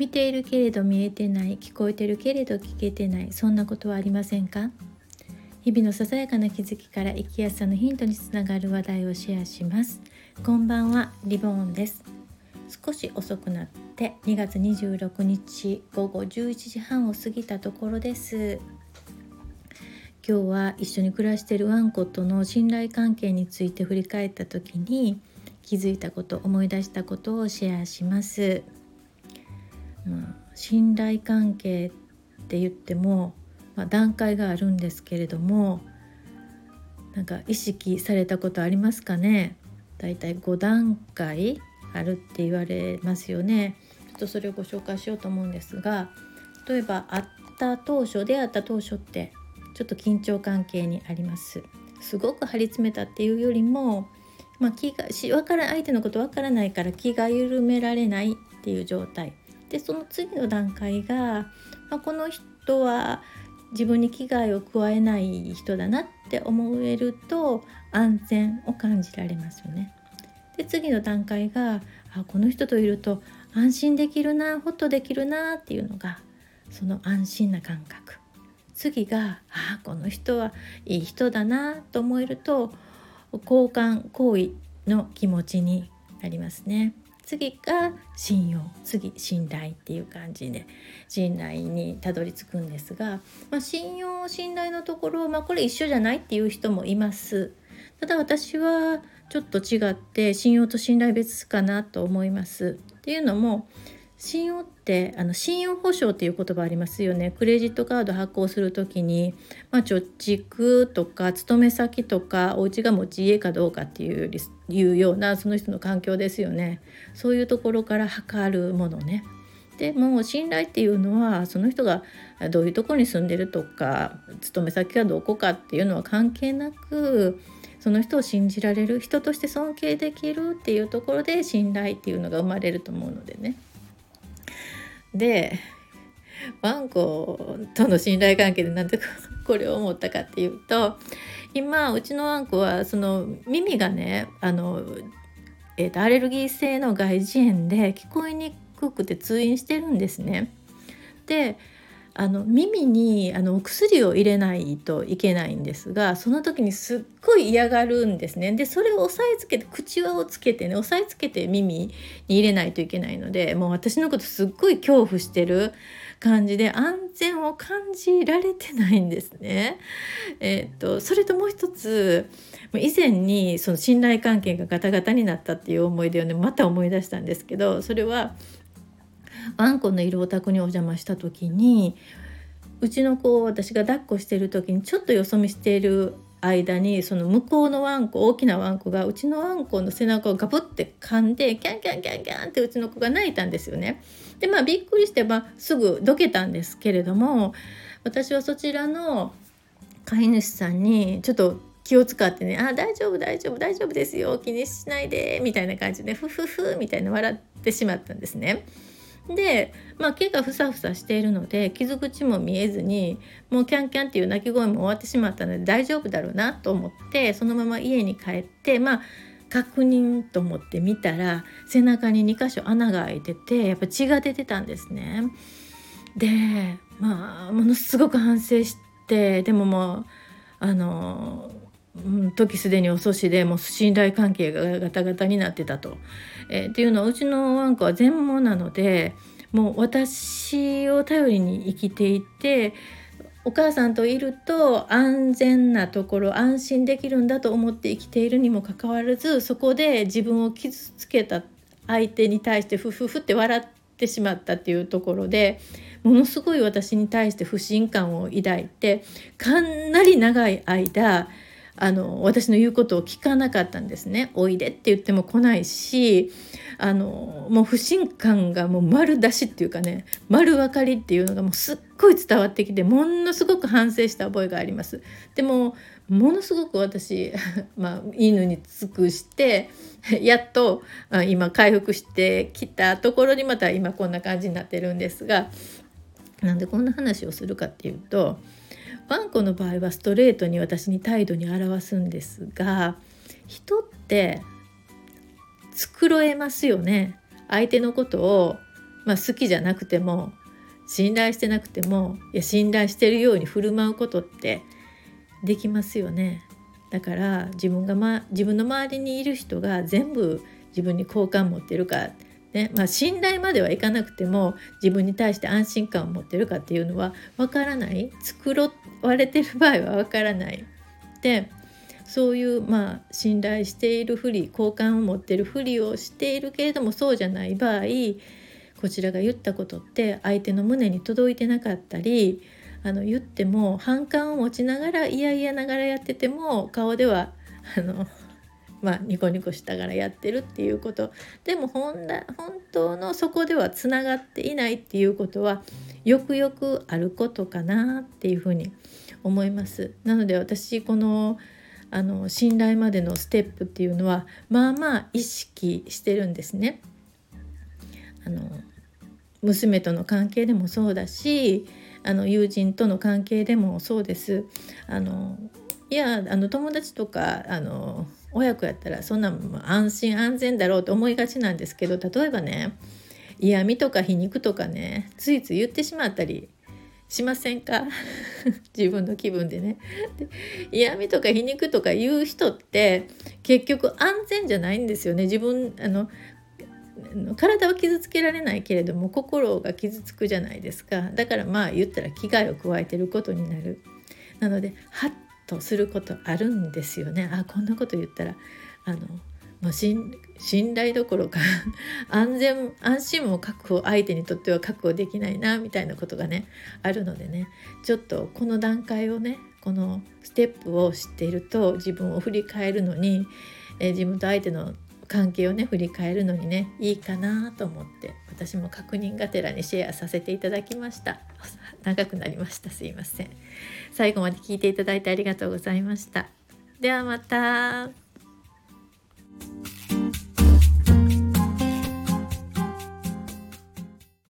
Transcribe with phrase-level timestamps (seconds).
[0.00, 4.70] 見ているけれど見えてない聞こえてるけれど聞けてないそんなことはありませんか？
[5.60, 10.00] 日々のささやかな気づきから生きやすさのヒントにつながる話題をシェアします。
[10.42, 12.02] こんばんはリボーンです。
[12.82, 18.58] 少し遅くなって2月26日午後11時半を過ぎたところです。
[20.26, 25.20] 今日は一緒に暮らしているワンコとの信頼関係について振り返った時に
[25.60, 28.62] 気づいたこと思い出したことをシェアします。
[30.06, 33.34] まあ、信頼関係って言っても、
[33.76, 35.80] まあ、段階があるんですけれども
[37.14, 39.56] なんか意識されたことありますかね？
[39.98, 41.60] だいたい5段階
[41.92, 43.76] あるって言われますよね。
[44.08, 46.10] ちょっとそれをご紹介しようと思うんですが
[46.68, 47.24] 例えば会っ
[47.58, 49.32] た当初出会った当初って
[49.74, 51.62] ちょっと緊張関係にあります。
[52.00, 54.08] すごく張り詰めたっていうよりも、
[54.58, 59.32] まあ、気がし分から相手のこと分からないから気が緩められないっていう状態。
[59.70, 61.46] でその次の段階が、
[61.88, 63.22] まあ、この人は
[63.72, 67.62] 自分に危害を加えない人だなって思えると
[67.92, 69.94] 安全を感じられますよね。
[70.56, 71.80] で次の段階が
[72.12, 73.22] あこの人といると
[73.54, 76.18] 安心できるなホッとできるなっていうのが
[76.70, 78.18] その安心な感覚
[78.74, 80.52] 次があこの人は
[80.84, 82.72] いい人だなと思えると
[83.32, 84.50] 交換行為
[84.86, 85.90] の気持ちに
[86.20, 86.94] なりますね。
[87.30, 90.66] 次が信用次信頼っていう感じで
[91.06, 93.20] 信頼にたどり着くんですが、
[93.52, 97.52] まあ、信用信頼のところ、まあ、これ一緒じゃないっていう人もいます。
[98.00, 102.80] ただ私はちょっと違って信用と信頼別かなと思います。
[102.98, 103.68] っていうのも
[104.22, 109.34] 信用ってあの信用保証っていう言葉ありますよねクレジットカード発行する時に、
[109.70, 114.30] まあ、貯蓄とか勤め先とかお家が持ち家かどうかっていう
[114.68, 116.82] いうようなその人の環境ですよね
[117.14, 119.24] そういうところから測るものね。
[119.78, 122.02] でも信頼っていうのはその人が
[122.50, 127.40] どういうとこに住んでるとか勤め先がどこかっていうのは関係なく
[127.78, 133.56] その人を信じられる人として尊敬できるっていうところで信頼っていうのが生まれると思うのでね。
[135.14, 135.58] で
[136.62, 138.98] ワンコとの信頼関係でなんで
[139.46, 140.98] これを思ったかっていうと
[141.54, 144.84] 今うちのワンコはその耳がねあの、
[145.76, 150.52] えーと、アレルギー性の外耳炎で聞こえにくくて通院してるんですね。
[151.26, 151.56] で
[152.20, 161.94] あの耳にあのお薬を入れないといけないんですがその時にすっごい嫌がるんですねでそれを押さえつけて口輪をつけてね押さえつけて耳に
[162.28, 165.72] 入れないといけないのでもう私のことすっごい恐怖してる
[166.18, 169.78] 感じで安全を感じられてないんですね。
[170.40, 172.28] えー、っとそれともう一つ
[172.74, 178.34] 以前にその信頼関係がガタガタになったっていう思い出をねまた思い出したんですけどそれは
[179.56, 181.96] ワンコのいるお宅にお邪魔した時に
[182.80, 194.02] うちの子を私が抱っこしてる時にちょっとよそ見している間にその向こうのワンコ大きなワンコがうちのワンコの背中をガブって噛んでキャンキャンキャンキャンってうちの子が泣いたんですよね。
[194.38, 197.52] でまあびっくりして、まあ、すぐどけたんですけれども
[198.04, 199.34] 私はそちらの
[200.06, 208.64] 飼い主さんにちょっと気を使ってね「あ大丈夫大丈夫大丈夫ですよ気にしないで」みたいな感じで「ふふふ」みたいな笑ってしまったんですね。
[209.28, 213.18] で、まあ、毛がふさふさしているので傷口も見えずに
[213.50, 219.02] もうキャンキャンっていう鳴き声も終わってしまったので大丈夫だろうなと思ってそのまま家に帰ってまあ
[219.50, 225.24] 確認と思って見たら背中に2箇所穴が開いててやっぱ血が出てたんですね。
[226.16, 228.76] でまあものすごく反省し
[229.06, 230.06] てでももう
[230.60, 231.50] あの
[232.36, 235.98] 時すでに遅しでもう信頼関係がガタガタになってたと。
[236.48, 239.14] えー、っていうのはうちのワンコは全盲なので
[239.52, 242.74] もう私を頼りに生きていて
[243.44, 251.42] お母さんといると安全なところ安心できるんだと思って生きているにもかかわらずそこで自分を傷つけた
[251.86, 253.62] 相手に対してフフフって笑っ
[253.96, 255.60] てしまったっていうところで
[256.02, 259.04] ものすごい私に対して不信感を抱いて
[259.38, 261.28] かなり長い間
[261.80, 264.30] あの私の言うことを聞かなかったんですね。
[264.34, 266.30] おいでって言っても来ないし
[266.76, 275.02] あのもう不信感がもう丸出しっていうかね丸分かりっていうのがもうすっごい伝わってきてものすごく反省した覚えがあります。
[275.34, 275.74] でも
[276.10, 277.32] ものすごく私、
[277.78, 279.70] まあ、犬に尽くして
[280.20, 285.50] やっと今回復してきたところにまた今こんな感じになってるんですが
[286.42, 288.38] なんでこんな話をするかっていうと
[289.08, 292.96] ワンコの場合はストレートに私に態度に表すんですが
[293.46, 294.42] 人って
[295.74, 298.56] 繕えますよね相手のことを
[299.04, 300.32] まあ、好きじゃなくても
[300.86, 304.62] 信頼してなくてもいや信頼してるように振る舞うことって
[305.44, 306.42] できますよね。
[306.90, 312.10] だから自分が、ま、自分の周りにいる人が全部自分に好感持ってるか、
[312.52, 318.54] ねまあ、信頼まではいかなくても自分に対して安心感を持ってるかっていうのは分からない作
[319.02, 320.64] われてる場合は分からない。
[321.22, 321.50] で
[322.04, 327.82] そういうまあ信頼しているふり好感を持ってるふりをしているけれどもそうじゃない場合
[328.80, 332.42] こちらが言ったことって相手の胸に届いてなかったり
[332.82, 337.30] あの言っても反感を持ちながら嫌々ながらやってても顔では
[337.76, 338.06] あの
[338.82, 341.12] まあ、ニコニコしながらやってるっていうこと
[341.44, 341.94] でも本
[342.36, 345.62] 本当のそこではつながっていないっていうことは
[346.04, 348.72] よくよくあることかなっていうふうに
[349.22, 349.92] 思います。
[350.04, 351.38] なので私この
[351.92, 356.80] あの信頼までのステップっていうのはまあまあ意識してるんですね。
[358.24, 358.42] あの
[359.42, 361.66] 娘との関係でもそうだし
[362.02, 364.44] あの友人との関係でもそうです。
[364.86, 365.38] あの
[365.90, 372.76] いやあの友達とかあの親子やったらそんな安心安全だろうと思いがちなんですけど例えばね
[373.38, 376.48] 嫌味とか皮肉とかねついつい言ってしまったり
[377.08, 377.88] しませんか？
[378.76, 379.78] 自分の気分でね。
[380.16, 380.28] で
[380.70, 383.08] 嫌味とか皮肉とか言う人って
[383.42, 385.24] 結局安全じゃないんですよね。
[385.24, 386.08] 自分あの
[387.34, 393.80] 体は傷つけられないけれども心が傷つくじゃないですかだからまあ言ったら危害を加えてることになる
[394.38, 395.12] なのでハッ
[395.50, 397.28] とすることあるんですよね。
[397.32, 398.36] あこんなこと言ったら
[398.84, 398.98] あの
[399.60, 400.14] もう信
[400.74, 401.40] 頼どころか
[402.08, 406.46] 安全安心も確保相手にとっては確保できないなみたいなことがね
[406.82, 407.48] あるのでね
[407.82, 413.26] ちょっとこの段階をねこのステップを知っていると自分を振り返るのに、
[413.78, 414.74] え自分と相手の
[415.10, 421.18] 関係をね振り返るのにねいいかなと思って私も確認がてらにシェアさせていただきました。
[421.82, 422.70] 長くなりました。
[422.70, 423.30] すいません。
[423.90, 426.28] 最後まで聞いていただいてありがとうございました。
[426.78, 427.90] ではまた。